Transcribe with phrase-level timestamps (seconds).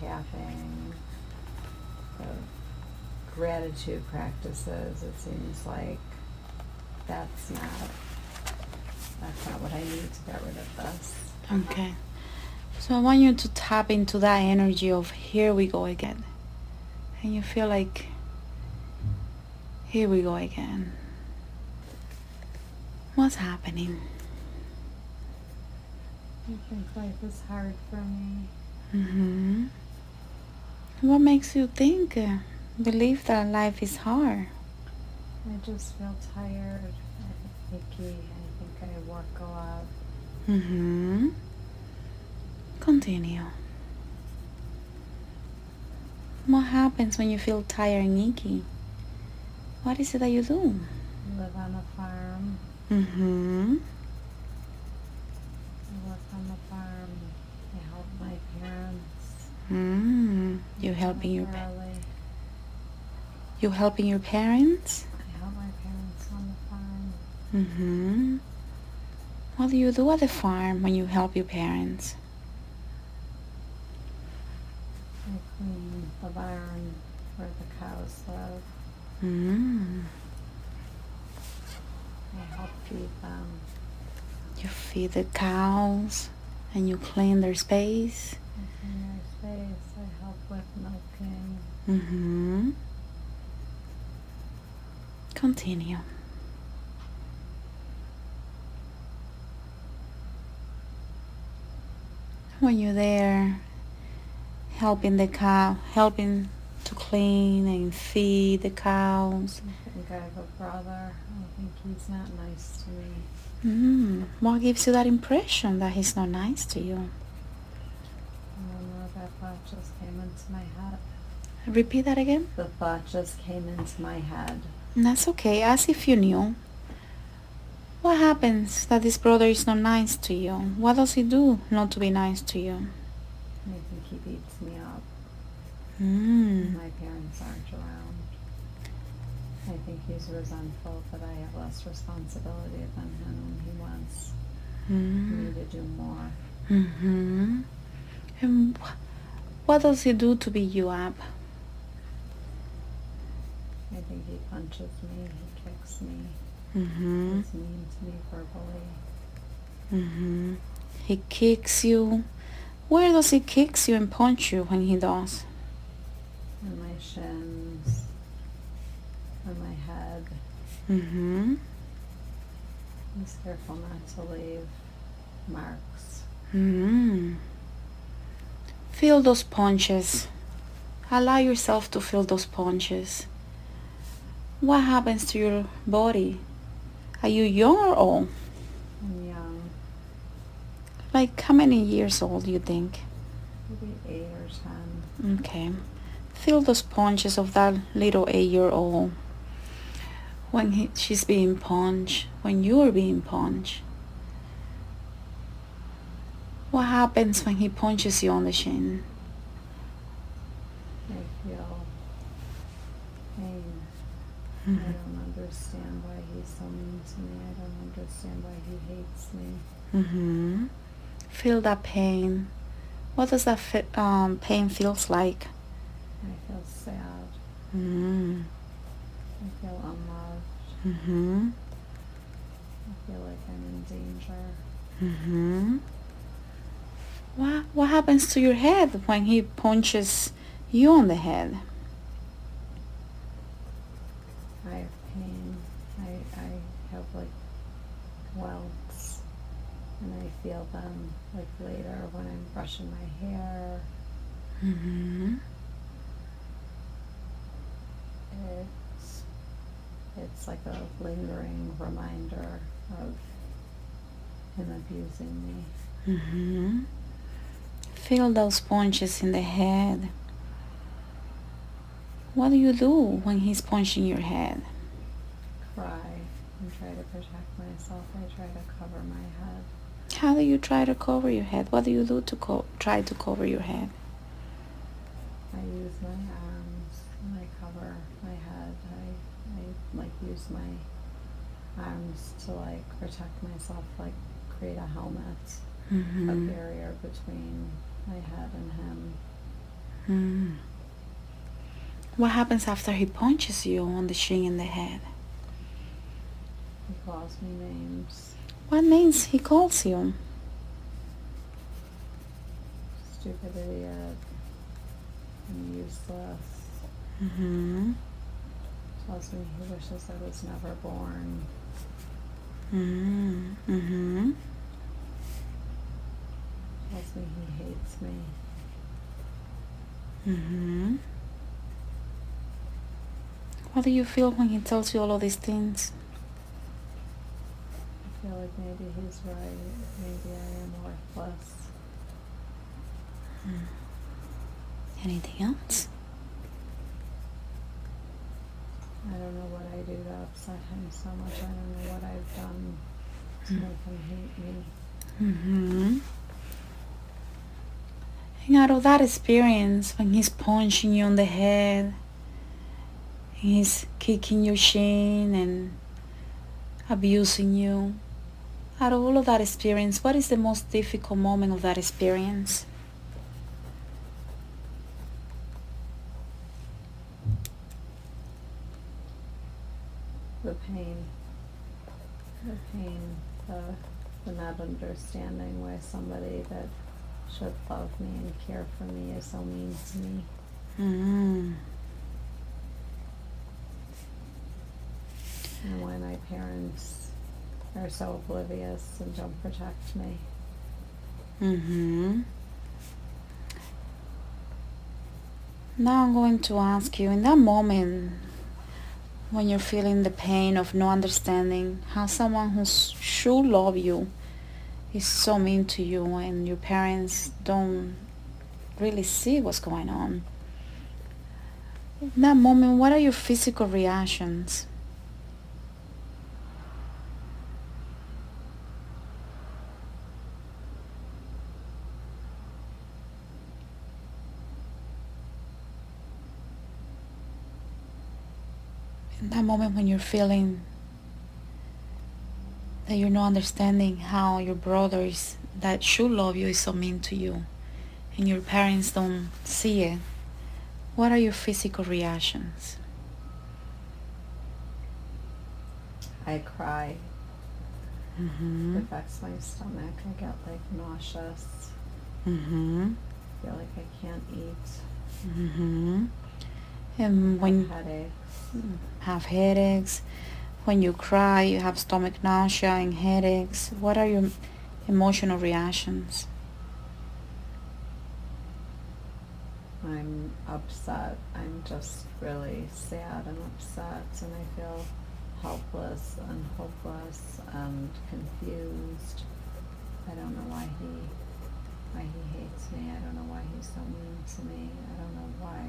[0.00, 0.92] tapping,
[2.18, 2.24] the
[3.34, 5.98] gratitude practices, it seems like
[7.06, 7.62] that's not
[9.20, 11.14] that's not what I need to get rid of this.
[11.70, 11.94] Okay.
[12.78, 16.24] So I want you to tap into that energy of here we go again.
[17.22, 18.06] And you feel like
[19.86, 20.92] here we go again.
[23.14, 24.00] What's happening?
[26.48, 28.48] I think life is hard for me.
[28.92, 29.66] Hmm
[31.00, 32.18] What makes you think,
[32.80, 34.48] believe that life is hard?
[35.48, 36.92] I just feel tired
[37.72, 38.08] and.
[38.08, 39.84] I think I work a lot.
[40.48, 41.28] Mm-hmm.
[42.80, 43.42] Continue.
[46.46, 48.62] What happens when you feel tired and?
[49.82, 50.74] What is it that you do?
[51.36, 52.58] Live on a farm.
[52.90, 53.76] Mm-hmm.
[55.90, 57.10] I work on the farm.
[57.74, 59.50] I help my parents.
[59.70, 60.60] Mm.
[60.80, 61.48] You helping your
[63.60, 65.06] you helping your parents?
[65.18, 67.14] I help my parents on the farm.
[67.54, 68.36] Mm-hmm.
[69.56, 72.14] What do you do at the farm when you help your parents?
[75.26, 76.94] I clean the barn
[77.36, 78.62] where the cows live.
[79.24, 80.02] Mm.
[82.36, 83.46] I help feed them.
[84.58, 86.28] You feed the cows
[86.76, 88.36] and you clean their space.
[88.54, 89.80] I clean their space.
[89.96, 91.58] I help with milking.
[91.88, 92.70] Mm-hmm.
[95.34, 95.96] Continue.
[102.60, 103.58] When you're there,
[104.74, 106.50] helping the cow, helping
[106.84, 109.62] to clean and feed the cows.
[109.66, 111.12] I think I have a brother.
[111.14, 113.14] I think he's not nice to me.
[113.64, 114.24] Mm.
[114.40, 116.94] What gives you that impression that he's not nice to you?
[116.94, 119.08] I don't know.
[119.14, 120.98] That thought just came into my head.
[121.66, 122.48] Repeat that again.
[122.56, 124.60] The thought just came into my head.
[124.94, 126.54] That's okay, as if you knew.
[128.02, 130.54] What happens that this brother is not nice to you?
[130.78, 132.86] What does he do not to be nice to you?
[133.66, 135.02] I think he beats me up.
[136.00, 136.74] Mm.
[136.74, 137.75] My parents aren't.
[139.68, 143.34] I think he's resentful that I have less responsibility than him.
[143.34, 144.32] and He wants
[144.88, 145.54] me Mm.
[145.54, 146.30] to do more.
[146.70, 147.60] Mm-hmm.
[148.42, 151.14] And wh- what does he do to beat you up?
[153.92, 155.24] I think he punches me.
[155.24, 156.18] He kicks me.
[156.76, 157.36] Mm-hmm.
[157.40, 158.82] He's mean to me verbally.
[159.92, 160.54] Mm-hmm.
[161.06, 162.24] He kicks you.
[162.88, 165.42] Where does he kicks you and punch you when he does?
[166.64, 168.02] On my shins.
[169.48, 170.24] On my head.
[170.90, 171.54] Mm-hmm.
[173.20, 174.66] He's careful not to leave
[175.48, 176.22] marks.
[176.52, 177.36] Mm.
[178.90, 180.26] Feel those punches.
[181.10, 183.26] Allow yourself to feel those punches.
[184.60, 186.40] What happens to your body?
[187.22, 188.28] Are you young or old?
[189.02, 189.62] I'm young.
[191.14, 193.00] Like how many years old you think?
[193.70, 195.38] Maybe eight or ten.
[195.38, 195.70] Okay.
[196.34, 199.12] Feel those punches of that little eight-year-old.
[200.50, 203.82] When he, she's being punched, when you're being punched.
[206.70, 209.02] What happens when he punches you on the shin?
[211.10, 211.14] I
[211.46, 211.86] feel
[213.36, 213.64] pain.
[214.66, 214.76] I Mhm.
[214.82, 217.38] don't understand why he's so mean to me.
[217.48, 219.58] I don't understand why he hates me.
[219.94, 220.64] Mm-hmm.
[221.28, 222.48] Feel that pain.
[223.14, 225.48] What does that fi- um, pain feels like?
[226.24, 227.28] I feel sad.
[227.74, 228.40] Mm-hmm.
[230.86, 231.48] Mm-hmm.
[232.88, 234.42] I feel like I'm in danger.
[235.02, 235.78] Mm-hmm.
[237.34, 240.32] What what happens to your head when he punches
[240.70, 241.58] you on the head?
[244.64, 245.56] I have pain.
[246.00, 247.34] I, I have like
[248.36, 249.20] welts.
[250.02, 253.80] And I feel them like later when I'm brushing my hair.
[254.64, 255.34] Mm-hmm.
[258.48, 258.68] It's
[260.18, 262.60] it's like a lingering reminder
[262.98, 263.14] of
[264.56, 265.64] him abusing me.
[266.14, 266.80] Mm-hmm.
[267.94, 270.08] Feel those punches in the head.
[272.34, 272.90] What do you do
[273.24, 274.62] when he's punching your head?
[275.74, 275.98] Cry
[276.60, 278.04] and try to protect myself.
[278.14, 279.64] I try to cover my head.
[280.18, 281.66] How do you try to cover your head?
[281.70, 283.90] What do you do to co- try to cover your head?
[285.54, 288.74] I use my arms and I cover my head.
[288.92, 294.12] I, I like use my arms to like protect myself, like
[294.58, 295.22] create a helmet,
[295.90, 296.48] a Mm-hmm.
[296.48, 297.70] barrier between
[298.08, 299.14] my head and him.
[300.08, 300.56] Mm.
[302.16, 305.00] What happens after he punches you on the shin and the head?
[306.88, 308.34] He calls me names.
[308.68, 310.12] What names he calls you?
[313.20, 314.16] Stupid idiot.
[315.50, 316.40] I'm useless.
[317.22, 317.92] Mm-hmm.
[319.06, 321.46] Tells me he wishes I was never born.
[322.74, 323.52] Mm-hmm.
[323.68, 324.30] Mm-hmm.
[326.90, 328.14] Tells me he hates me.
[330.26, 330.96] Mm-hmm.
[333.72, 335.92] What do you feel when he tells you all of these things?
[338.04, 339.58] I feel like maybe he's right.
[340.00, 341.52] Maybe I am worthless.
[345.04, 345.88] Anything else?
[349.08, 351.34] I don't know what I do to upset him so much.
[351.38, 352.76] I don't know what I've done
[353.46, 353.60] to Mm.
[353.62, 354.54] make him hate me.
[355.22, 355.98] Mm-hmm.
[358.46, 361.94] And out of that experience, when he's punching you on the head,
[363.34, 365.72] he's kicking your shin and
[366.88, 367.94] abusing you,
[368.80, 372.66] out of all of that experience, what is the most difficult moment of that experience?
[380.46, 380.96] The pain.
[382.44, 383.00] The pain.
[383.48, 383.60] The,
[384.24, 386.68] the not understanding why somebody that
[387.36, 390.22] should love me and care for me is so mean to me.
[390.78, 391.54] Mm.
[395.64, 397.08] And why my parents
[397.74, 400.16] are so oblivious and don't protect me.
[401.42, 402.20] Mm-hmm.
[405.78, 408.12] Now I'm going to ask you in that moment
[409.30, 414.08] when you're feeling the pain of no understanding how someone who should love you
[414.94, 417.96] is so mean to you and your parents don't
[418.78, 420.22] really see what's going on.
[422.00, 424.66] In that moment, what are your physical reactions?
[439.25, 440.62] in that moment when you're feeling
[442.88, 447.14] that you're not understanding how your brothers that should love you is so mean to
[447.14, 447.44] you
[448.16, 449.98] and your parents don't see it
[450.94, 452.78] what are your physical reactions
[456.26, 456.96] I cry.
[458.20, 458.78] mm-hmm.
[458.78, 459.94] It affects my stomach.
[460.04, 461.70] I get like nauseous.
[462.26, 462.94] Mm-hmm.
[463.42, 464.66] feel like I can't eat.
[465.28, 466.06] Mm-hmm.
[466.98, 468.10] and when headache.
[469.00, 470.02] Have headaches
[470.64, 474.30] when you cry you have stomach nausea and headaches what are your
[474.88, 476.26] emotional reactions
[479.86, 481.16] I'm upset.
[481.34, 484.84] I'm just really sad and upset, and I feel
[485.42, 489.22] helpless and hopeless and confused.
[490.10, 490.90] I don't know why he
[491.92, 492.90] why he hates me.
[492.90, 494.70] I don't know why he's so mean to me.
[494.90, 495.68] I don't know why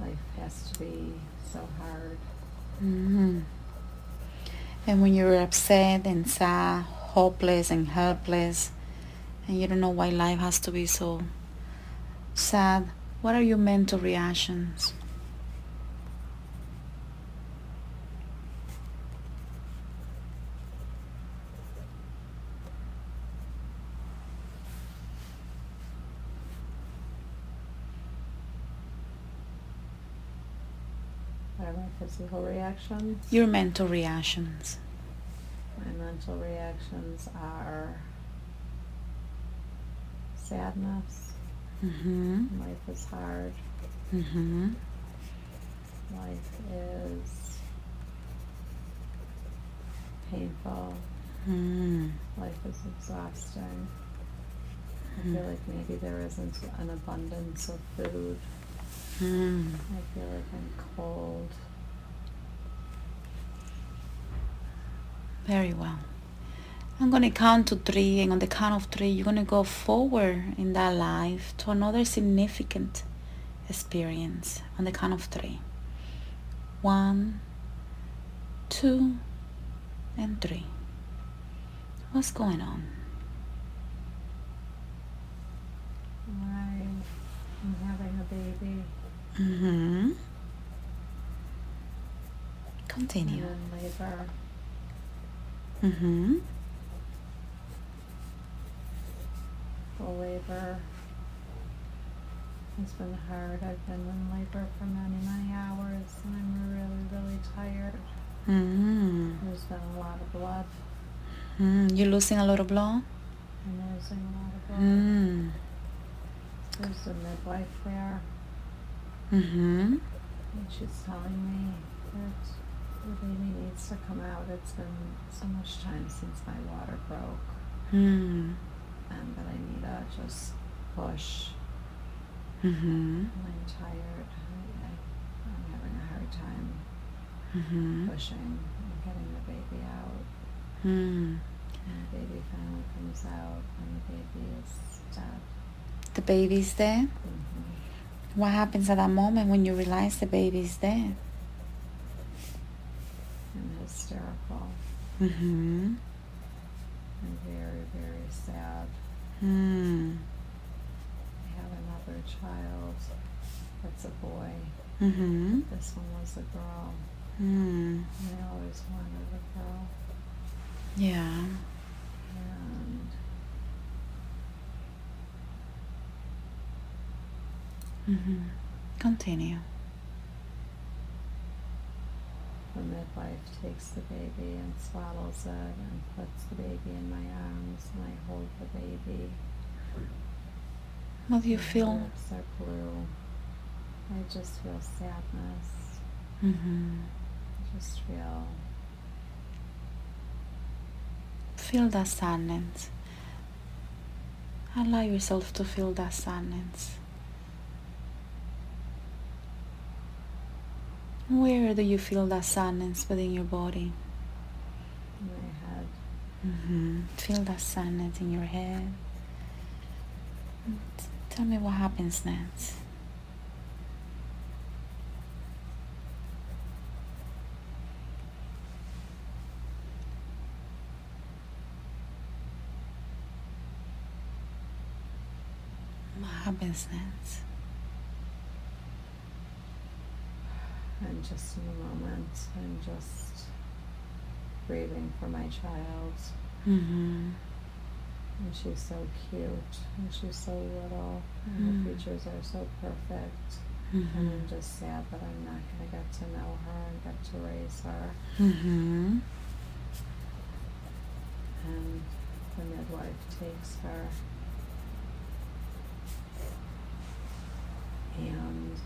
[0.00, 1.12] life has to be
[1.52, 2.18] so hard.
[2.78, 3.40] hmm
[4.86, 8.72] And when you're upset and sad, hopeless and helpless,
[9.46, 11.22] and you don't know why life has to be so
[12.34, 12.90] sad,
[13.22, 14.94] what are your mental reactions?
[31.72, 33.32] My physical reactions?
[33.32, 34.78] Your mental reactions.
[35.78, 38.00] My mental reactions are
[40.36, 41.32] sadness.
[41.84, 42.60] Mm-hmm.
[42.60, 43.52] Life is hard.
[44.12, 44.68] Mm-hmm.
[46.16, 47.58] Life is
[50.30, 50.94] painful.
[51.48, 52.10] Mm.
[52.38, 53.88] Life is exhausting.
[55.18, 58.38] I feel like maybe there isn't an abundance of food.
[59.20, 59.74] Mm.
[59.74, 61.48] I feel like I'm cold.
[65.46, 65.98] Very well.
[66.98, 69.42] I'm going to count to three, and on the count of three, you're going to
[69.42, 73.02] go forward in that life to another significant
[73.68, 75.60] experience on the count of three.
[76.80, 77.40] One,
[78.70, 79.18] two,
[80.16, 80.64] and three.
[82.12, 82.86] What's going on?
[86.42, 86.86] I
[87.64, 88.82] am having a baby.
[89.40, 90.10] Mm-hmm.
[92.88, 93.46] Continue.
[93.72, 94.26] Labor.
[95.82, 96.38] Mm-hmm.
[99.96, 100.78] Full labor.
[102.82, 103.60] It's been hard.
[103.62, 107.94] I've been in labor for many, many hours and I'm really, really tired.
[108.46, 109.38] Mm.
[109.44, 110.66] There's been a lot of blood.
[111.58, 111.96] Mm.
[111.96, 113.02] You're losing a lot of blood?
[113.64, 114.80] I'm losing a lot of blood.
[114.80, 115.50] Mm.
[116.78, 118.20] There's a midwife there
[119.32, 119.94] Mm-hmm.
[120.56, 121.72] and she's telling me
[122.12, 124.44] that the baby needs to come out.
[124.52, 124.86] It's been
[125.30, 127.46] so much time since my water broke
[127.92, 128.54] Mm.
[129.10, 130.52] and that I need to just
[130.94, 131.48] push.
[132.62, 132.86] Mm-hmm.
[132.88, 134.26] And I'm tired.
[134.84, 134.90] I,
[135.46, 136.72] I'm having a hard time
[137.56, 138.08] Mm-hmm.
[138.08, 140.24] pushing and getting the baby out.
[140.84, 141.38] Mm.
[141.86, 145.40] And the baby finally comes out and the baby is dead.
[146.14, 147.08] The baby's dead?
[147.08, 147.62] hmm
[148.34, 151.14] What happens at that moment when you realize the baby's dead?
[153.54, 154.68] I'm hysterical
[155.20, 155.94] Mm-hmm.
[157.22, 158.86] and very, very sad.
[159.44, 160.16] Mm.
[161.44, 162.94] I have another child
[163.82, 164.50] that's a boy.
[165.02, 165.60] Mm-hmm.
[165.70, 166.94] This one was a girl.
[167.42, 168.04] Mm.
[168.04, 169.86] I always wanted a girl.
[170.96, 171.44] Yeah.
[172.36, 173.08] And
[178.10, 178.38] Mm-hmm.
[178.98, 179.58] Continue.
[182.74, 187.88] the midwife takes the baby and swaddles it and puts the baby in my arms
[187.94, 189.30] and I hold the baby.
[191.28, 191.94] What do you My feel?
[191.94, 193.06] lips are blue.
[194.12, 195.98] I just feel sadness.
[196.44, 196.98] Mm-hmm.
[197.58, 198.46] I just feel
[201.56, 202.90] Feel that sadness.
[204.76, 206.96] Allow yourself to feel that sadness.
[211.30, 213.92] Where do you feel that sadness within your body?
[215.20, 215.86] in my head.
[216.46, 217.00] Mm-hmm.
[217.16, 218.92] Feel that sadness in your head.
[221.28, 222.74] Tell me what happens next.
[236.18, 237.49] What happens next?
[241.02, 242.28] I'm just in the moment.
[242.56, 243.46] I'm just
[244.66, 246.14] grieving for my child.
[246.68, 247.30] Mm-hmm.
[248.40, 248.96] And she's so
[249.28, 249.50] cute.
[249.98, 251.22] And she's so little.
[251.46, 253.58] And her features are so perfect.
[253.94, 254.18] Mm-hmm.
[254.18, 257.24] And I'm just sad that I'm not going to get to know her and get
[257.32, 258.10] to raise her.
[258.38, 259.18] Mm-hmm.
[261.66, 262.02] And
[262.56, 264.08] the midwife takes her.
[268.18, 268.76] And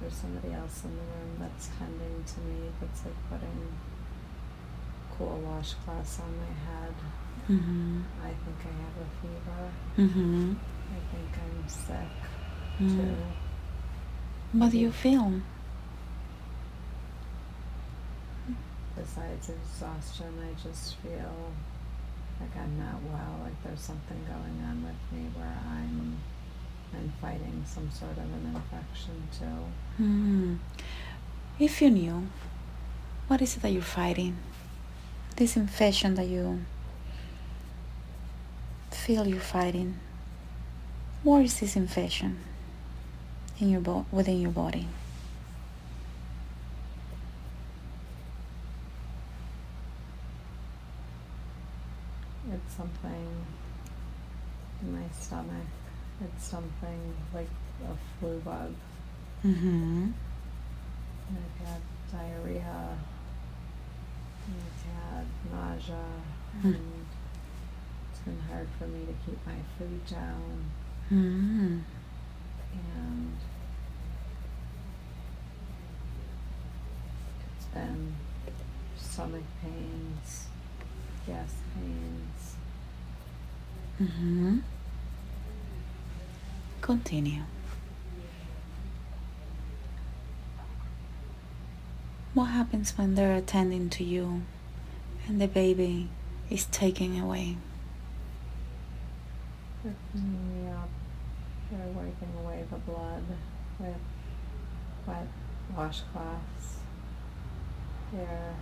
[0.00, 3.68] there's somebody else in the room that's tending to me that's like putting
[5.16, 6.94] cool washcloths on my head.
[7.48, 8.00] Mm-hmm.
[8.22, 9.62] I think I have a fever.
[9.98, 10.52] Mm-hmm.
[10.92, 12.16] I think I'm sick
[12.80, 12.96] Mm.
[12.96, 13.16] too.
[14.58, 15.42] What do you feel?
[18.96, 21.52] Besides exhaustion, I just feel
[22.40, 26.16] like I'm not well, like there's something going on with me where I'm
[26.94, 30.02] I'm fighting some sort of an infection too.
[30.02, 30.56] Hmm.
[31.58, 32.28] If you knew,
[33.28, 34.36] what is it that you're fighting?
[35.36, 36.64] This infection that you
[38.90, 39.98] feel you're fighting.
[41.22, 42.38] What is this infection
[43.58, 44.88] in your bo- within your body?
[52.52, 53.44] It's something
[54.82, 55.66] in my stomach.
[56.22, 57.48] It's something like
[57.84, 58.74] a flu bug.
[59.44, 60.10] Mm-hmm.
[61.28, 61.80] And I've had
[62.12, 62.98] diarrhea.
[64.46, 64.82] And I've
[65.14, 66.04] had nausea.
[66.60, 66.68] Hmm.
[66.68, 67.06] And
[68.10, 70.70] it's been hard for me to keep my food down.
[71.10, 71.78] Mm-hmm.
[72.72, 73.36] and
[77.56, 78.14] it's been
[78.96, 80.46] stomach pains,
[81.26, 82.56] gas pains.
[84.00, 84.58] Mm-hmm.
[86.80, 87.42] Continue.
[92.34, 94.42] What happens when they're attending to you
[95.26, 96.08] and the baby
[96.48, 97.56] is taken away?
[99.82, 100.60] Cleaning.
[101.70, 103.22] They're wiping away the blood
[103.78, 103.94] with
[105.06, 105.28] wet
[105.76, 106.80] washcloths.
[108.12, 108.54] They're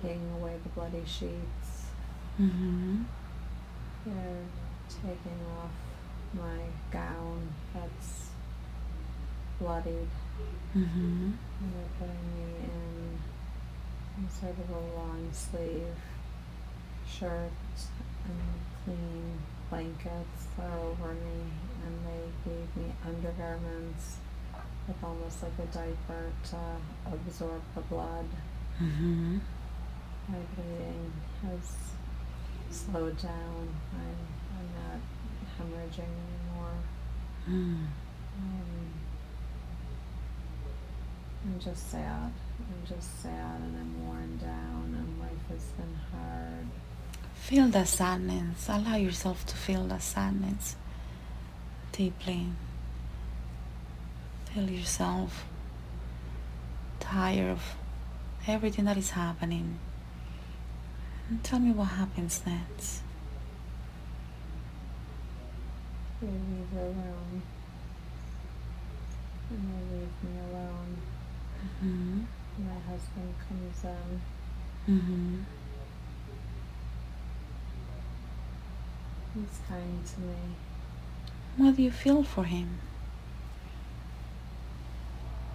[0.00, 1.61] taking away the bloody sheets.
[2.40, 3.02] Mm-hmm.
[4.06, 4.44] They're
[4.88, 5.70] taking off
[6.34, 6.58] my
[6.90, 8.28] gown that's
[9.60, 10.08] bloodied
[10.76, 11.32] Mm-hmm.
[11.60, 13.18] and they're putting me in
[14.16, 15.94] some sort of a long sleeve
[17.06, 17.52] shirt
[18.24, 18.40] and
[18.84, 21.52] clean blankets are over me
[21.84, 24.16] and they gave me undergarments
[24.88, 26.56] with almost like a diaper to
[27.12, 28.26] absorb the blood.
[28.82, 29.38] Mm-hmm.
[30.28, 31.12] My bleeding
[31.42, 31.76] has
[32.72, 33.68] slowed down.
[33.92, 34.18] I'm,
[34.56, 35.00] I'm not
[35.58, 36.78] hemorrhaging anymore.
[37.48, 37.86] Mm.
[38.38, 38.92] Um,
[41.44, 42.32] I'm just sad.
[42.58, 46.66] I'm just sad and I'm worn down and life has been hard.
[47.34, 48.68] Feel the sadness.
[48.68, 50.76] Allow yourself to feel the sadness
[51.90, 52.46] deeply.
[54.46, 55.44] Feel yourself
[57.00, 57.74] tired of
[58.46, 59.78] everything that is happening.
[61.28, 63.00] And tell me what happens next.
[66.20, 67.42] They leave the room.
[69.50, 70.96] And they leave me alone.
[71.84, 72.20] Mm-hmm.
[72.58, 74.20] My husband comes in.
[74.94, 75.42] Mm-hmm.
[79.34, 80.34] He's kind to me.
[81.56, 82.78] What do you feel for him?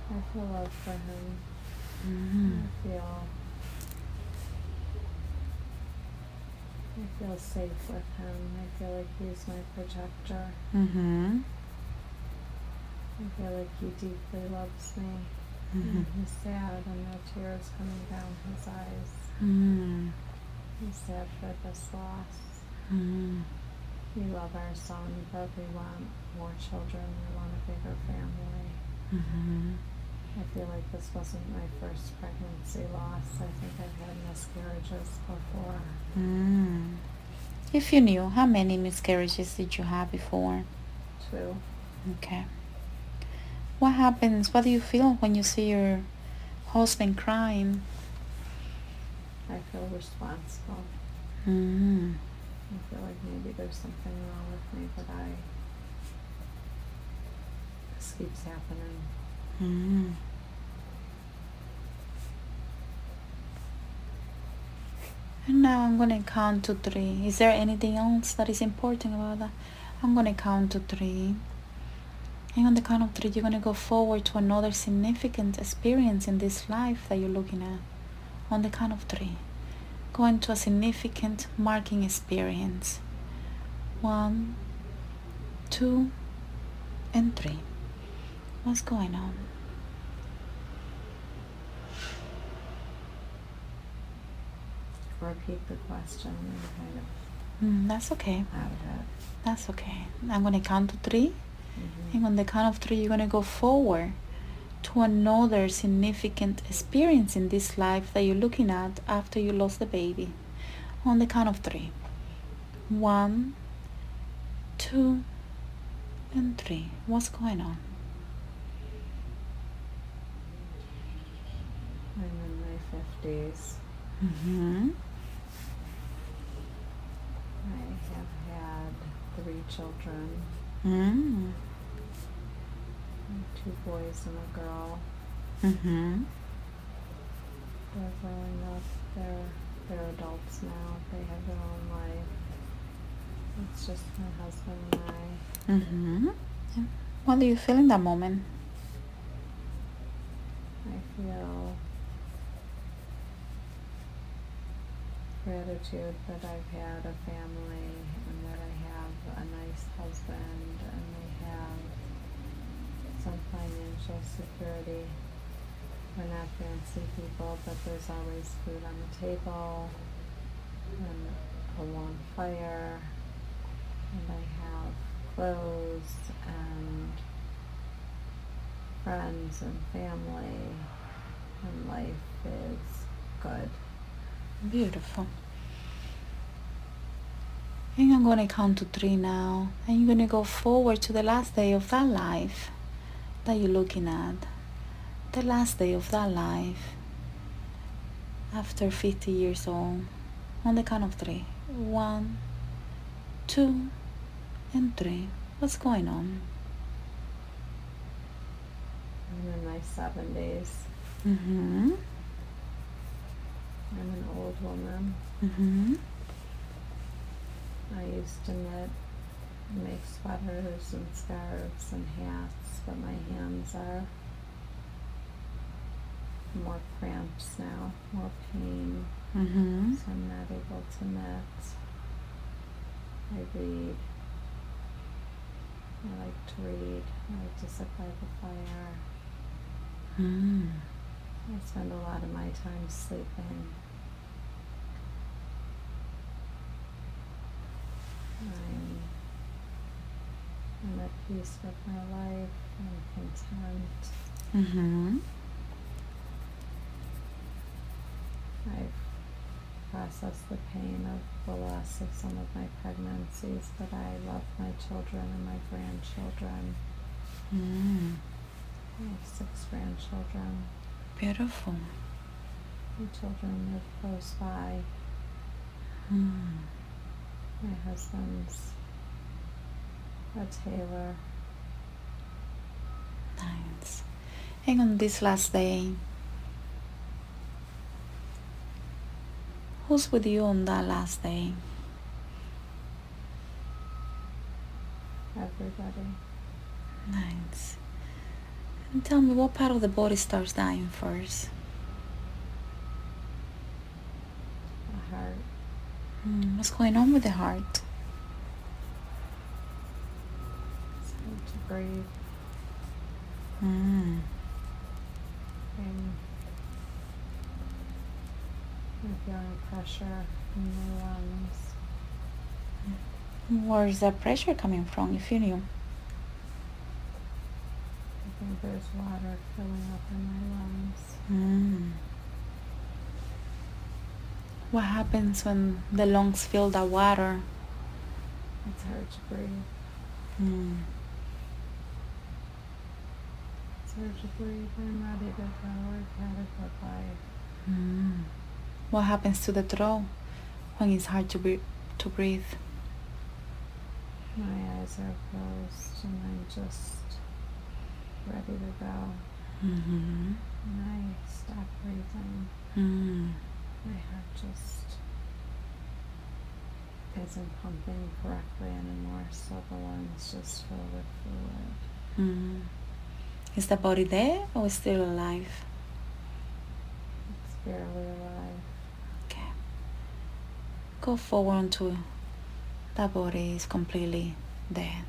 [0.10, 1.38] I feel love for him.
[2.08, 2.60] Mm-hmm.
[2.64, 3.28] I feel
[6.98, 8.38] I feel safe with him.
[8.62, 10.48] I feel like he's my protector.
[10.76, 11.40] Mm-hmm.
[13.20, 15.18] I feel like he deeply loves me.
[15.76, 16.04] Mm-hmm.
[16.20, 19.12] He's sad and there are tears coming down his eyes.
[19.44, 20.10] Mm-hmm.
[20.80, 22.62] He's sad for this loss.
[22.94, 23.42] Mm-hmm.
[24.16, 26.08] We love our son, but we want
[26.38, 27.04] more children.
[27.04, 28.70] We want a bigger family.
[30.38, 33.26] I feel like this wasn't my first pregnancy loss.
[33.36, 35.82] I think I've had miscarriages before.
[36.18, 36.96] Mm.
[37.74, 40.64] If you knew, how many miscarriages did you have before?
[41.32, 41.58] Two.
[42.18, 42.46] Okay.
[43.80, 44.54] What happens?
[44.54, 46.02] What do you feel when you see your
[46.68, 47.82] husband crying?
[49.50, 50.84] I feel responsible.
[51.48, 52.14] Mm-hmm.
[52.74, 55.30] I feel like maybe there's something wrong with me, but I.
[57.96, 59.02] This keeps happening.
[59.62, 60.12] Mm-hmm.
[65.48, 67.26] And now I'm gonna count to three.
[67.26, 69.52] Is there anything else that is important about that?
[70.04, 71.36] I'm gonna count to three.
[72.58, 76.40] And on the count of three, you're gonna go forward to another significant experience in
[76.40, 77.80] this life that you're looking at.
[78.52, 79.38] On the count of three,
[80.12, 83.00] go into a significant marking experience.
[84.02, 84.56] One,
[85.70, 86.12] two,
[87.14, 87.60] and three.
[88.66, 89.34] What's going on?
[95.28, 96.32] Repeat the question
[96.78, 97.06] kind of
[97.64, 98.46] Mm, that's okay.
[98.54, 99.06] out of it.
[99.44, 100.06] That's okay.
[100.30, 101.34] I'm gonna count to 3
[101.78, 102.14] Mhm.
[102.14, 104.14] and on the count of three, you're gonna go forward
[104.84, 109.86] to another significant experience in this life that you're looking at after you lost the
[109.86, 110.32] baby.
[111.06, 111.92] On the count of three.
[112.90, 113.54] One,
[114.78, 115.24] two,
[116.34, 116.90] and three.
[117.08, 117.78] What's going on?
[122.18, 123.76] I'm in my fifties.
[124.24, 124.90] Mm-hmm.
[127.68, 127.80] I
[128.16, 128.94] have had
[129.48, 130.30] three children,
[130.84, 131.54] Mm.
[133.64, 135.00] two boys and a girl.
[135.64, 136.24] Mm-hmm.
[137.96, 138.84] They're growing up.
[139.16, 139.46] They're
[139.88, 140.98] they're adults now.
[141.14, 142.28] They have their own life.
[143.72, 145.72] It's just my husband and I.
[145.72, 146.28] Mm-hmm.
[147.24, 148.44] What do you feel in that moment?
[150.88, 151.74] I feel
[155.46, 158.27] gratitude that I've had a family and that I
[159.78, 161.80] have a nice husband and I have
[163.24, 165.06] some financial security.
[166.18, 169.90] We're not fancy people, but there's always food on the table
[171.00, 171.28] and
[171.80, 173.00] a warm fire
[174.14, 174.94] and I have
[175.36, 176.14] clothes
[176.48, 177.12] and
[179.04, 180.74] friends and family
[181.64, 183.06] and life is
[183.42, 183.70] good.
[184.72, 185.28] Beautiful.
[187.98, 189.70] And I'm going to count to three now.
[189.88, 192.70] And you're going to go forward to the last day of that life
[193.46, 194.36] that you're looking at.
[195.32, 196.94] The last day of that life
[198.54, 200.02] after 50 years old.
[200.64, 201.46] On the count of three.
[201.68, 202.38] One,
[203.48, 203.88] two,
[204.74, 205.28] and three.
[205.58, 206.42] What's going on?
[209.32, 210.72] I'm in my seventies.
[211.26, 211.92] Mm-hmm.
[213.92, 215.16] I'm an old woman.
[215.44, 215.96] Mm-hmm.
[217.96, 218.90] I used to knit,
[219.70, 224.06] and make sweaters and scarves and hats, but my hands are
[226.64, 229.94] more cramps now, more pain, Mm-hmm.
[229.94, 231.64] so I'm not able to knit.
[233.34, 233.96] I read
[236.06, 237.04] I like to read.
[237.30, 238.88] I like to sit by the fire.
[240.20, 240.70] Mm.
[241.50, 243.68] I spend a lot of my time sleeping.
[248.42, 249.00] I'm,
[250.84, 252.50] I'm at peace with my life.
[252.80, 254.02] I'm content.
[254.56, 255.18] Mm-hmm.
[258.70, 264.44] I've processed the pain of the loss of some of my pregnancies, but I love
[264.60, 266.76] my children and my grandchildren.
[267.54, 268.16] Mm.
[269.00, 270.64] I have six grandchildren.
[271.18, 271.76] Beautiful.
[273.00, 274.82] My children live close by.
[276.14, 276.58] Mm.
[277.62, 278.72] My husband's
[280.36, 281.16] a tailor.
[283.38, 284.04] Nice.
[284.68, 285.92] And on this last day,
[289.88, 291.54] who's with you on that last day?
[295.36, 296.08] Everybody.
[297.12, 297.78] Nice.
[298.94, 301.50] And tell me what part of the body starts dying first?
[304.94, 305.36] A heart.
[306.28, 307.82] Mm, what's going on with the heart?
[311.02, 312.04] It's hard to breathe.
[313.64, 314.20] Mm.
[315.80, 316.14] I'm,
[319.04, 321.60] I'm feeling pressure in my lungs.
[323.66, 325.62] Where is that pressure coming from, if you knew?
[328.26, 331.02] I think there's water filling up in my lungs.
[331.32, 331.92] Mm.
[334.70, 337.40] What happens when the lungs fill that water?
[338.70, 339.50] It's hard to breathe.
[340.42, 340.78] Mm.
[343.84, 344.68] It's hard to breathe.
[344.78, 345.72] I'm ready to go.
[345.72, 347.22] I've had a good life.
[347.70, 348.24] Mm.
[348.92, 350.04] What happens to the throat
[350.78, 351.62] when it's hard to breathe?
[352.00, 352.44] To breathe?
[354.36, 356.94] My eyes are closed and I'm just
[358.28, 358.96] ready to go.
[359.66, 360.34] Mm-hmm.
[360.66, 362.48] And I stop breathing.
[362.76, 363.47] Mm.
[363.88, 364.88] My heart just
[367.16, 372.28] isn't pumping correctly anymore, so the lungs just fill with fluid.
[372.28, 372.62] Mm.
[373.56, 375.66] Is the body there or still alive?
[377.46, 378.62] It's barely alive.
[379.26, 379.52] Okay.
[381.02, 381.98] Go forward until
[382.96, 384.36] that body is completely
[384.72, 385.04] dead.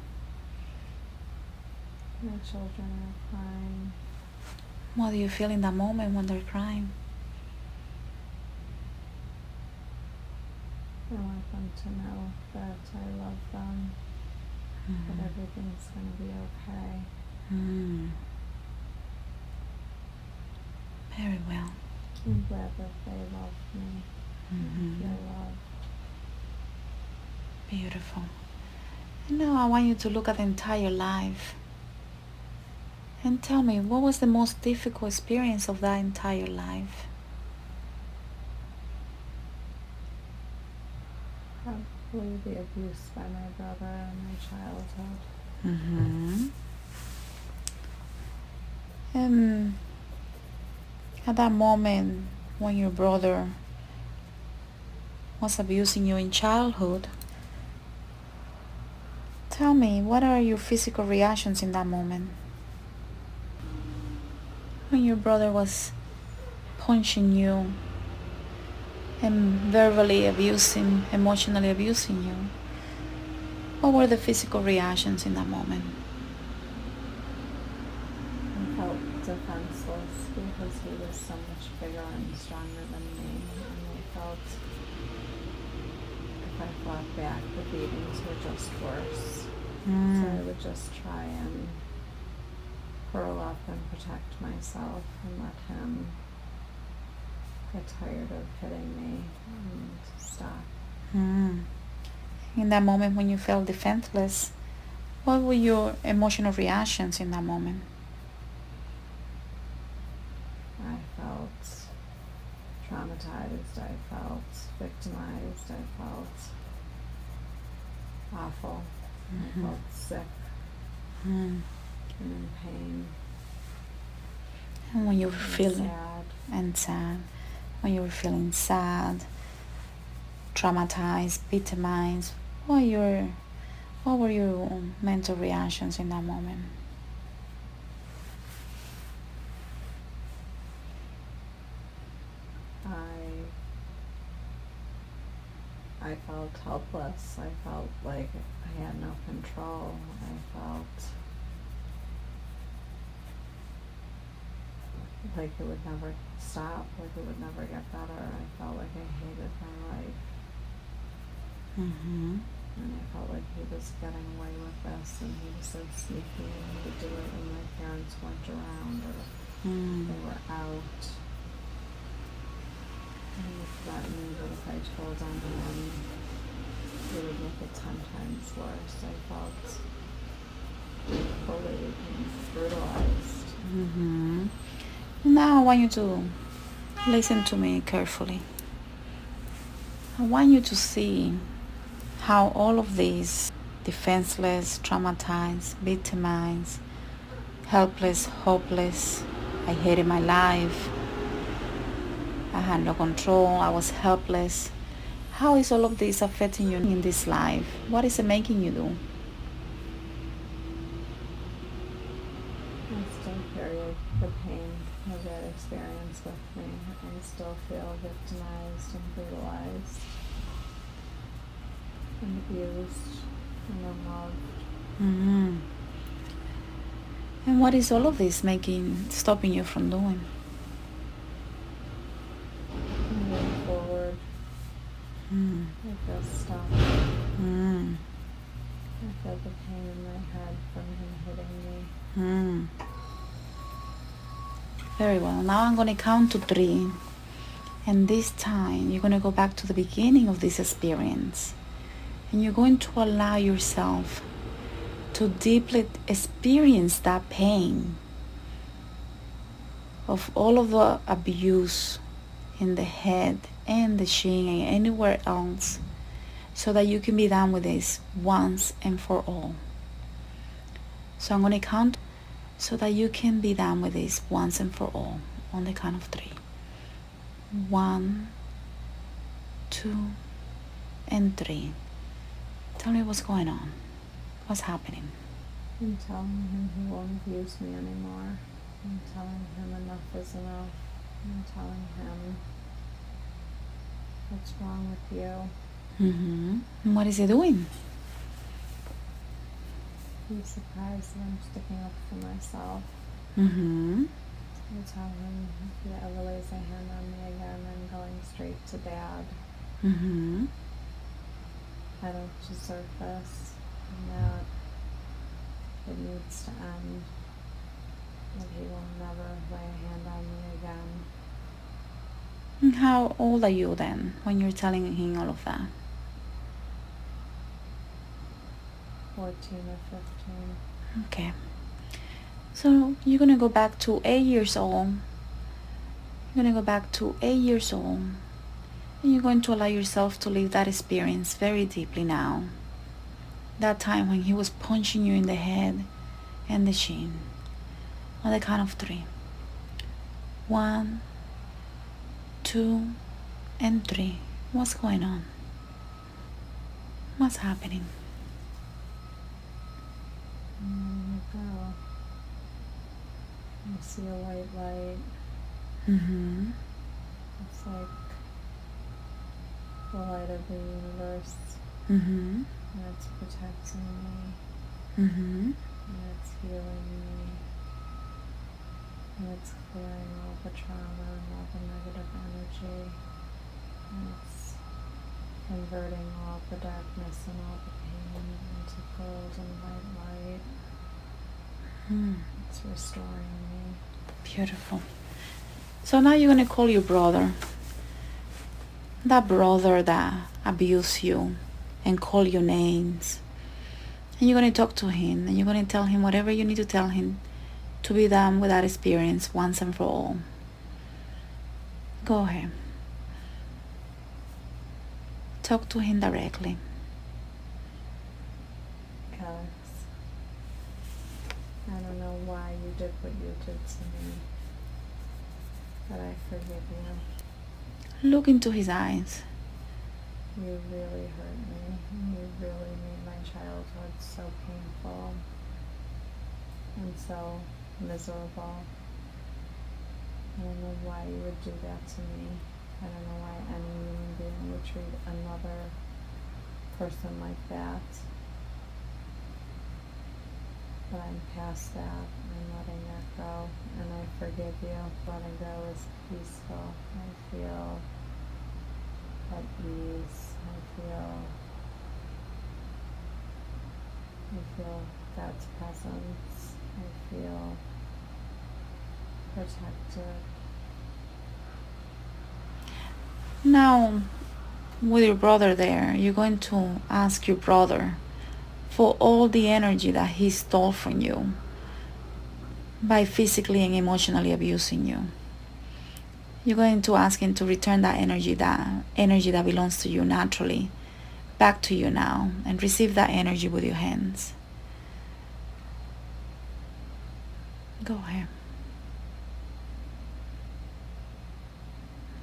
[2.22, 3.92] My children are crying.
[4.94, 6.90] What do you feel in that moment when they're crying?
[11.10, 12.20] I want them to know
[12.54, 13.90] that I love them,
[14.86, 15.24] that Mm.
[15.24, 17.00] everything's going to be okay.
[17.52, 18.10] Mm.
[21.16, 21.70] Very well.
[22.26, 24.02] I'm glad that they love me.
[24.52, 24.98] Mhm.
[24.98, 25.58] Feel loved.
[27.70, 28.22] Beautiful.
[29.30, 31.54] Now I want you to look at the entire life
[33.24, 37.06] and tell me what was the most difficult experience of that entire life?
[42.10, 45.18] Probably the abuse by my brother in my childhood.
[45.66, 46.46] Mm-hmm.
[49.14, 49.74] Um,
[51.26, 52.24] at that moment
[52.58, 53.48] when your brother
[55.40, 57.08] was abusing you in childhood,
[59.50, 62.30] tell me what are your physical reactions in that moment?
[64.90, 65.92] When your brother was
[66.78, 67.72] punching you
[69.22, 72.36] and verbally abusing, emotionally abusing you,
[73.80, 75.84] what were the physical reactions in that moment?
[78.56, 83.42] I felt defenseless because he was so much bigger and stronger than me.
[83.70, 84.38] And I felt
[86.42, 89.46] if I fought back, the beatings were just worse.
[90.12, 90.44] So I Mm.
[90.44, 91.68] would just try and
[93.12, 96.06] curl up and protect myself and let him
[97.72, 100.62] get tired of hitting me and stop.
[101.14, 101.64] Mm.
[102.56, 104.52] In that moment when you felt defenseless,
[105.24, 107.82] what were your emotional reactions in that moment?
[110.82, 111.50] I felt
[112.88, 114.42] traumatized, I felt
[114.78, 116.28] victimized, I felt
[118.34, 118.82] awful,
[119.30, 119.62] I Mhm.
[119.62, 120.26] felt sick
[121.26, 121.60] Mm.
[122.20, 123.06] and in pain.
[124.94, 126.24] And when you were feeling sad.
[126.50, 127.18] and sad,
[127.80, 129.24] when you were feeling sad,
[130.54, 132.32] traumatized, victimized,
[132.66, 133.28] what your
[134.04, 136.60] what were your mental reactions in that moment?
[142.86, 142.90] I
[146.00, 147.38] I felt helpless.
[147.38, 148.30] I felt like
[148.64, 149.94] I had no control.
[150.22, 150.86] I felt
[155.36, 158.18] like it would never stop, like it would never get better.
[158.22, 160.18] I felt like I hated my life.
[161.78, 162.40] Mhm.
[162.78, 166.46] And I felt like he was getting away with this and he was so sneaky
[166.46, 169.14] and he would do it when my parents weren't around or
[169.68, 170.06] Mm.
[170.06, 171.02] they were out.
[173.38, 175.90] And he threatened that if I told on him,
[177.14, 178.96] it would make it ten times worse.
[179.02, 179.66] I felt
[181.46, 183.48] bullied and brutalized.
[183.74, 184.48] Mhm.
[185.24, 186.22] Now I want you to
[187.08, 188.40] listen to me carefully.
[190.16, 191.34] I want you to see
[192.20, 193.50] how all of these
[193.82, 196.78] defenseless, traumatized, victimized,
[197.66, 199.24] helpless, hopeless,
[199.66, 200.88] I hated my life,
[202.54, 204.70] I had no control, I was helpless.
[205.32, 207.66] How is all of this affecting you in this life?
[207.88, 208.96] What is it making you do?
[212.90, 213.78] I still carry
[214.20, 214.72] the pain
[215.12, 216.70] of that experience with me.
[217.02, 220.00] I still feel victimized and brutalized
[222.22, 223.22] and abused
[223.70, 224.34] and unloved.
[224.98, 225.56] hmm
[227.46, 230.20] And what is all of this making, stopping you from doing?
[233.10, 234.14] Moving forward,
[235.32, 235.66] Mm.
[235.84, 236.70] I feel stuck.
[237.38, 237.96] Mm.
[237.96, 241.78] I feel the pain in my head from him hitting me.
[242.16, 242.66] Mm.
[244.96, 245.42] Very well.
[245.42, 246.90] Now I'm going to count to three.
[247.86, 251.54] And this time you're going to go back to the beginning of this experience.
[252.32, 254.20] And you're going to allow yourself
[255.12, 257.94] to deeply experience that pain
[260.08, 262.00] of all of the abuse
[262.58, 263.38] in the head
[263.68, 265.78] and the shin and anywhere else
[266.54, 269.54] so that you can be done with this once and for all.
[271.20, 271.98] So I'm going to count
[272.58, 275.20] so that you can be done with this once and for all
[275.52, 276.32] on the count of three.
[277.68, 278.28] One,
[279.70, 280.08] two,
[281.08, 281.72] and three.
[282.78, 283.72] Tell me what's going on.
[284.46, 285.08] What's happening?
[285.80, 288.38] I'm telling him he won't abuse me anymore.
[288.84, 290.68] I'm telling him enough is enough.
[291.24, 292.36] I'm telling him
[294.30, 296.06] what's wrong with you.
[296.06, 296.58] Mm-hmm.
[296.84, 297.66] And what is he doing?
[300.28, 302.82] He's surprised that I'm sticking up for myself.
[303.36, 304.04] Mm-hmm.
[304.70, 308.66] I tell him if he ever lays a hand on me again, I'm going straight
[308.66, 309.24] to dad.
[309.82, 310.44] Mm-hmm.
[312.02, 313.52] I don't deserve this,
[313.90, 314.44] and that
[315.90, 317.02] it needs to end.
[318.38, 320.90] That he will never lay a hand on me again.
[322.60, 325.62] And how old are you then when you're telling him all of that?
[329.16, 331.06] 14 or 15.
[331.06, 331.32] Okay.
[332.60, 334.94] So you're gonna go back to eight years old.
[336.34, 338.00] You're gonna go back to eight years old.
[339.00, 342.42] And you're going to allow yourself to live that experience very deeply now.
[343.60, 345.84] That time when he was punching you in the head
[346.48, 347.12] and the shin.
[348.24, 349.04] On the count of three.
[350.48, 351.00] One,
[352.42, 352.88] two,
[353.60, 354.18] and three.
[354.50, 355.22] What's going on?
[357.18, 357.84] What's happening?
[360.60, 361.08] And
[363.68, 363.80] I go.
[363.82, 364.96] See a white light.
[365.88, 366.50] Mm-hmm.
[367.44, 367.96] It's like
[369.92, 371.34] the light of the universe.
[371.90, 372.42] Mm-hmm.
[372.44, 374.32] And it's protecting me.
[374.98, 375.52] Mm-hmm.
[375.52, 377.28] And it's healing me.
[379.18, 382.90] And it's clearing all the trauma and all the negative energy.
[383.92, 384.54] And it's
[385.48, 388.24] converting all the darkness and all the pain
[388.60, 390.44] into gold and white light.
[391.90, 392.37] Mm.
[392.48, 393.74] It's restoring me.
[394.24, 394.82] Beautiful.
[395.84, 397.32] So now you're gonna call your brother.
[399.04, 401.36] That brother that abused you
[401.84, 403.20] and call your names.
[404.20, 406.64] And you're gonna talk to him and you're gonna tell him whatever you need to
[406.64, 407.20] tell him
[407.84, 410.16] to be done with that experience once and for all.
[412.04, 412.50] Go ahead.
[415.42, 416.56] Talk to him directly.
[419.18, 419.48] Alex,
[421.68, 424.14] I don't know why you did what you did to me.
[425.90, 428.08] But I forgive you.
[428.08, 429.22] Look into his eyes.
[430.36, 431.74] You really hurt me.
[432.14, 435.14] You really made my childhood so painful
[436.76, 437.40] and so
[437.80, 438.62] miserable.
[440.38, 442.30] I don't know why you would do that to me.
[442.80, 445.66] I don't know why any human being would treat another
[446.78, 447.82] person like that.
[450.90, 451.82] But I'm past that.
[451.82, 453.48] I'm letting that go.
[453.80, 454.78] And I forgive you.
[455.06, 456.74] Letting go is peaceful.
[456.96, 457.80] I feel
[459.32, 460.32] at ease.
[460.42, 461.14] I feel
[464.30, 464.80] I feel
[465.16, 466.54] God's presence.
[466.78, 467.56] I feel
[469.34, 470.14] protected.
[473.44, 474.02] Now,
[474.82, 477.96] with your brother there, you're going to ask your brother
[478.78, 481.32] for all the energy that he stole from you
[482.80, 485.00] by physically and emotionally abusing you.
[486.44, 490.04] You're going to ask him to return that energy, that energy that belongs to you
[490.04, 490.70] naturally,
[491.38, 494.32] back to you now and receive that energy with your hands.
[497.82, 498.28] Go ahead.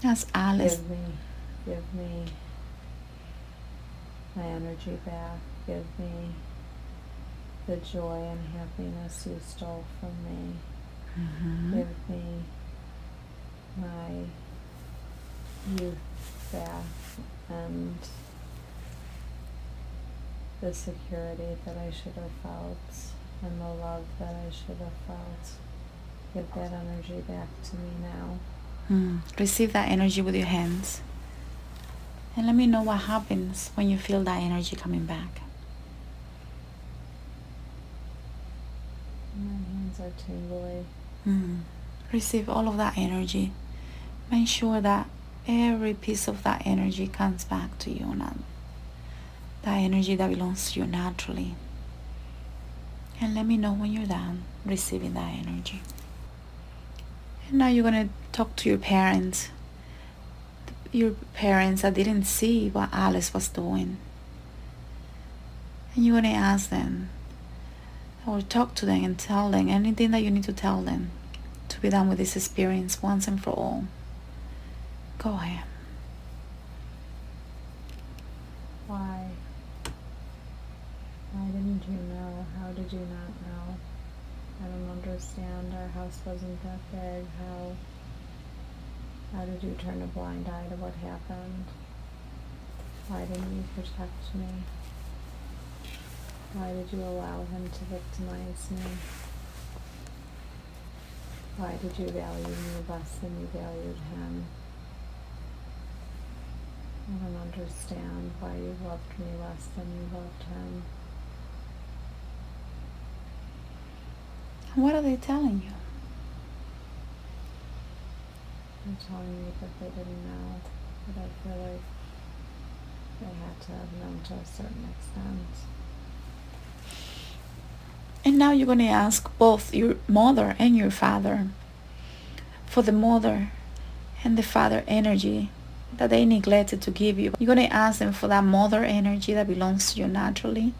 [0.01, 0.77] That's Alice.
[0.77, 0.97] Give me,
[1.65, 2.25] give me
[4.37, 5.39] my energy back.
[5.67, 6.33] Give me
[7.67, 10.53] the joy and happiness you stole from me.
[11.17, 11.73] Mhm.
[11.73, 12.43] Give me
[13.77, 14.25] my
[15.81, 15.97] youth
[16.51, 16.85] back
[17.49, 17.97] and
[20.61, 22.77] the security that I should have felt
[23.43, 25.45] and the love that I should have felt.
[26.33, 28.37] Give that energy back to me now.
[28.89, 29.21] Mm.
[29.39, 31.01] Receive that energy with your hands.
[32.35, 35.41] And let me know what happens when you feel that energy coming back.
[39.37, 40.85] My hands are tingly.
[41.27, 41.61] Mm.
[42.11, 43.51] Receive all of that energy.
[44.31, 45.09] Make sure that
[45.47, 48.13] every piece of that energy comes back to you.
[48.13, 48.37] Not
[49.63, 51.55] that energy that belongs to you naturally.
[53.19, 55.81] And let me know when you're done receiving that energy.
[57.49, 59.49] And now you're going to talk to your parents.
[60.91, 63.97] Your parents that didn't see what Alice was doing.
[65.95, 67.09] And you're going to ask them
[68.27, 71.11] or talk to them and tell them anything that you need to tell them
[71.69, 73.85] to be done with this experience once and for all.
[75.17, 75.63] Go ahead.
[78.87, 79.29] Why?
[81.31, 82.45] Why didn't you know?
[82.59, 83.77] How did you not know?
[84.63, 85.73] I don't understand.
[85.73, 87.25] Our house wasn't that big.
[87.39, 87.75] How
[89.33, 91.65] how did you turn a blind eye to what happened?
[93.07, 94.47] Why didn't you protect me?
[96.55, 98.95] Why did you allow him to victimize me?
[101.57, 104.45] Why did you value me less than you valued him?
[107.07, 110.83] I don't understand why you loved me less than you loved him.
[114.75, 115.75] What are they telling you?
[118.85, 120.61] They're telling me that they didn't know,
[121.07, 121.81] but I feel like
[123.19, 125.74] they had to have known to a certain extent.
[128.25, 131.47] And now you're going to ask both your mother and your father
[132.65, 133.51] for the mother
[134.23, 135.51] and the father energy
[135.93, 137.33] that they neglected to give you.
[137.37, 140.73] You're going to ask them for that mother energy that belongs to you naturally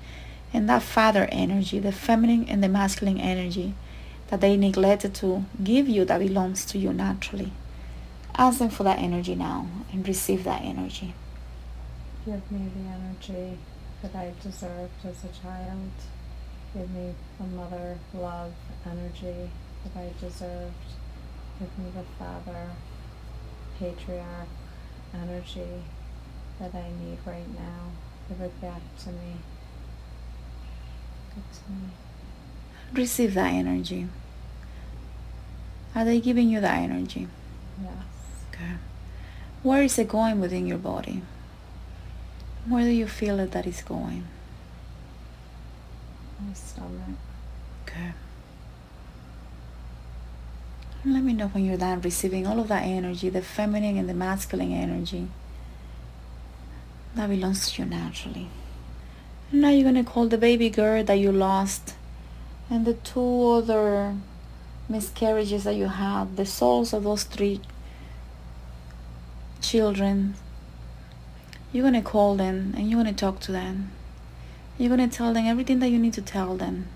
[0.52, 3.76] and that father energy, the feminine and the masculine energy
[4.30, 7.52] that they neglected to give you that belongs to you naturally.
[8.36, 11.14] Ask them for that energy now and receive that energy.
[12.26, 13.60] Give me the energy
[14.02, 15.92] that I deserved as a child.
[16.76, 18.52] Give me the mother love
[18.86, 19.50] energy
[19.84, 20.74] that I deserved.
[21.58, 22.72] Give me the father
[23.80, 24.50] patriarch
[25.14, 25.84] energy
[26.60, 27.92] that I need right now.
[28.28, 29.38] Give it back to me.
[31.34, 31.90] Give it to me.
[32.94, 34.10] Receive that energy.
[35.96, 37.30] Are they giving you that energy?
[37.82, 37.94] Yes.
[38.52, 38.74] Okay.
[39.64, 41.22] Where is it going within your body?
[42.68, 44.28] Where do you feel it that it's going?
[46.46, 47.18] My stomach.
[47.84, 48.12] Okay.
[51.06, 54.14] Let me know when you're done receiving all of that energy, the feminine and the
[54.14, 55.28] masculine energy
[57.16, 58.50] that belongs to you naturally.
[59.52, 61.96] And now you're going to call the baby girl that you lost
[62.70, 64.16] and the two other
[64.90, 67.62] miscarriages that you had, the souls of those three
[69.62, 70.36] children.
[71.72, 73.92] You're going to call them and you're going to talk to them.
[74.78, 76.88] You're going to tell them everything that you need to tell them.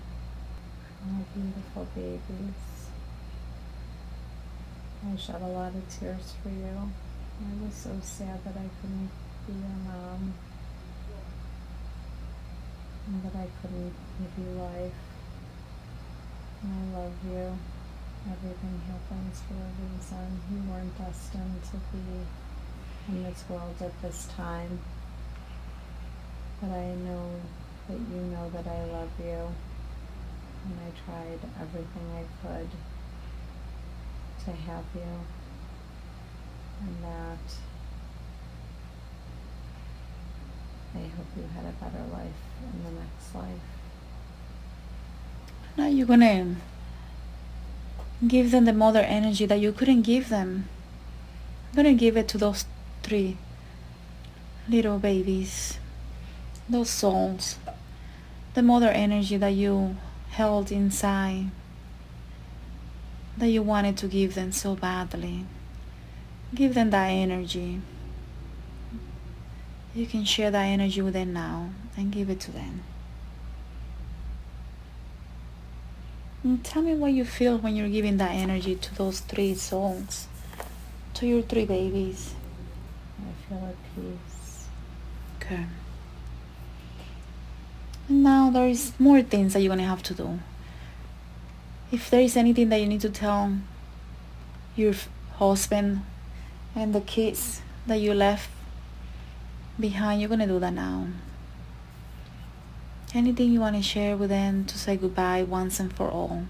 [1.02, 2.20] Oh, beautiful babies.
[5.06, 6.90] I shed a lot of tears for you.
[7.40, 9.10] I was so sad that I couldn't
[9.46, 10.34] be your mom.
[13.06, 14.92] And that I couldn't give you life.
[16.62, 17.58] And I love you.
[18.30, 20.40] Everything happens for a reason.
[20.52, 22.04] You weren't destined to be
[23.08, 24.78] in this world at this time.
[26.60, 27.40] but I know
[27.90, 29.48] that you know that I love you.
[30.64, 32.68] And I tried everything I could
[34.44, 35.24] to have you.
[36.80, 37.54] And that
[40.94, 43.66] I hope you had a better life in the next life.
[45.76, 46.56] Now you're gonna
[48.26, 50.68] give them the mother energy that you couldn't give them.
[51.70, 52.64] I'm gonna give it to those
[53.02, 53.36] three
[54.68, 55.78] little babies,
[56.68, 57.56] those souls,
[58.54, 59.96] the mother energy that you
[60.30, 61.50] held inside,
[63.36, 65.44] that you wanted to give them so badly.
[66.54, 67.80] Give them that energy.
[69.94, 72.82] You can share that energy with them now and give it to them.
[76.42, 80.26] And tell me what you feel when you're giving that energy to those three souls,
[81.14, 82.34] to your three babies.
[83.20, 84.66] I feel at peace.
[85.36, 85.66] Okay.
[88.10, 90.40] Now there is more things that you're gonna have to do.
[91.92, 93.58] If there is anything that you need to tell
[94.74, 94.94] your
[95.36, 96.02] husband
[96.74, 98.50] and the kids that you left
[99.78, 101.06] behind, you're gonna do that now.
[103.14, 106.46] Anything you want to share with them to say goodbye once and for all.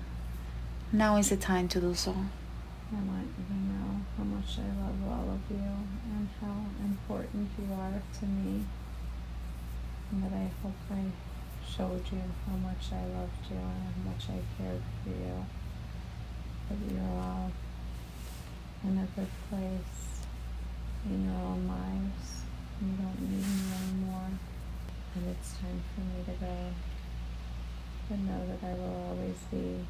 [0.92, 2.12] Now is the time to do so.
[2.12, 7.50] I want you to know how much I love all of you and how important
[7.58, 8.64] you are to me.
[10.10, 11.04] And that I hope I
[11.76, 15.38] showed you how much I loved you and how much I cared for you.
[16.66, 17.50] That you're all
[18.82, 20.24] in a good place
[21.06, 22.42] in your own lives.
[22.82, 24.34] You don't need me anymore.
[25.14, 26.56] And it's time for me to go.
[28.08, 29.86] But know that I will always be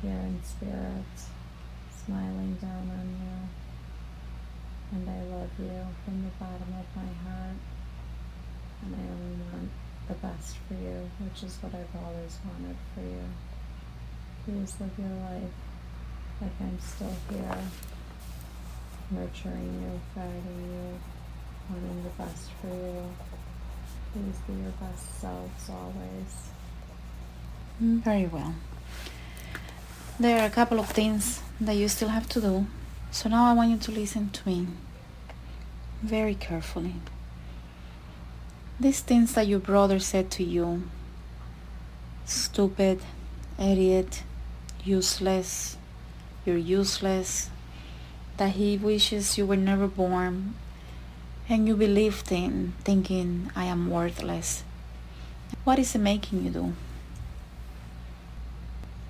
[0.00, 1.12] here in spirit,
[1.92, 3.36] smiling down on you.
[4.96, 7.60] And I love you from the bottom of my heart.
[8.82, 9.70] And I only want
[10.08, 13.24] the best for you, which is what I've always wanted for you.
[14.44, 15.52] Please live your life
[16.40, 17.58] like I'm still here,
[19.10, 20.98] nurturing you, guiding you,
[21.70, 23.02] wanting the best for you.
[24.12, 26.50] Please be your best selves always.
[27.82, 28.54] Mm, Very well.
[30.18, 32.66] There are a couple of things that you still have to do.
[33.10, 34.66] So now I want you to listen to me
[36.02, 36.94] very carefully.
[38.82, 40.82] These things that your brother said to you
[42.24, 43.00] stupid,
[43.56, 44.24] idiot,
[44.82, 45.76] useless,
[46.44, 47.48] you're useless,
[48.38, 50.54] that he wishes you were never born,
[51.48, 54.64] and you believed in thinking, I am worthless.
[55.62, 56.72] What is it making you do?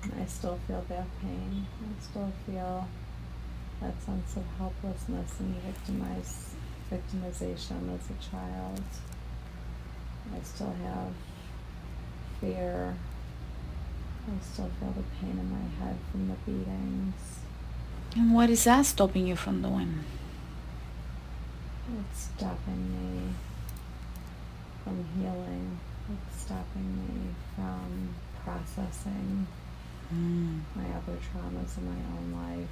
[0.03, 1.65] I still feel that pain.
[1.81, 2.87] I still feel
[3.81, 6.53] that sense of helplessness and victimize,
[6.91, 8.83] victimization as a child.
[10.35, 11.13] I still have
[12.39, 12.95] fear.
[14.27, 17.39] I still feel the pain in my head from the beatings.
[18.15, 20.03] And what is that stopping you from doing?
[21.99, 23.33] It's stopping me
[24.83, 25.79] from healing.
[26.09, 29.47] It's stopping me from processing
[30.13, 30.59] Mm.
[30.75, 32.69] my other traumas in my own life.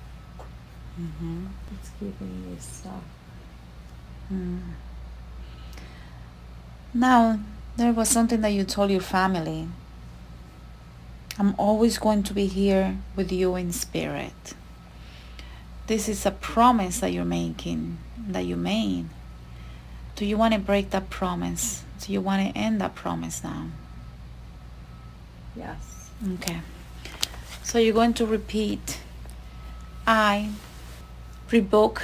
[1.00, 1.48] Mm-hmm.
[1.74, 3.04] It's keeping me stuck.
[4.32, 4.60] Mm.
[6.94, 7.40] Now,
[7.78, 9.68] there was something that you told your family.
[11.40, 14.54] I'm always going to be here with you in spirit.
[15.88, 19.06] This is a promise that you're making, that you made.
[20.16, 21.84] Do you want to break that promise?
[22.02, 23.68] Do you want to end that promise now?
[25.56, 26.10] Yes.
[26.34, 26.60] Okay.
[27.64, 29.00] So you're going to repeat,
[30.06, 30.52] I
[31.52, 32.04] revoke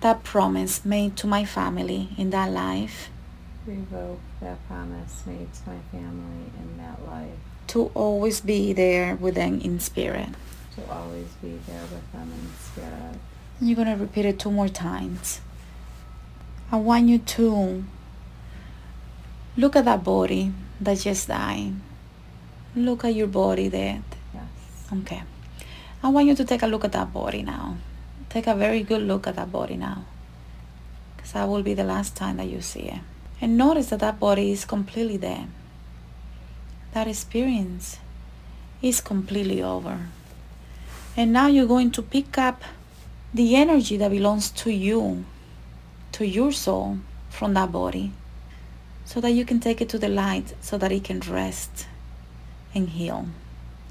[0.00, 3.10] that promise made to my family in that life
[3.66, 7.38] Revoke that promise made to my family in that life
[7.68, 10.28] to always be there with them in spirit.
[10.74, 13.16] to always be there with them in spirit.
[13.60, 15.40] You're going to repeat it two more times.
[16.72, 17.84] I want you to
[19.56, 21.74] look at that body that just died.
[22.74, 24.02] Look at your body dead.
[24.34, 24.44] Yes.
[24.92, 25.22] Okay.
[26.02, 27.76] I want you to take a look at that body now.
[28.30, 30.04] Take a very good look at that body now.
[31.16, 33.00] Because that will be the last time that you see it.
[33.40, 35.48] And notice that that body is completely dead.
[36.92, 37.98] That experience
[38.82, 40.08] is completely over.
[41.16, 42.62] And now you're going to pick up
[43.32, 45.24] the energy that belongs to you,
[46.12, 48.12] to your soul from that body,
[49.04, 51.86] so that you can take it to the light so that it can rest
[52.74, 53.26] and heal.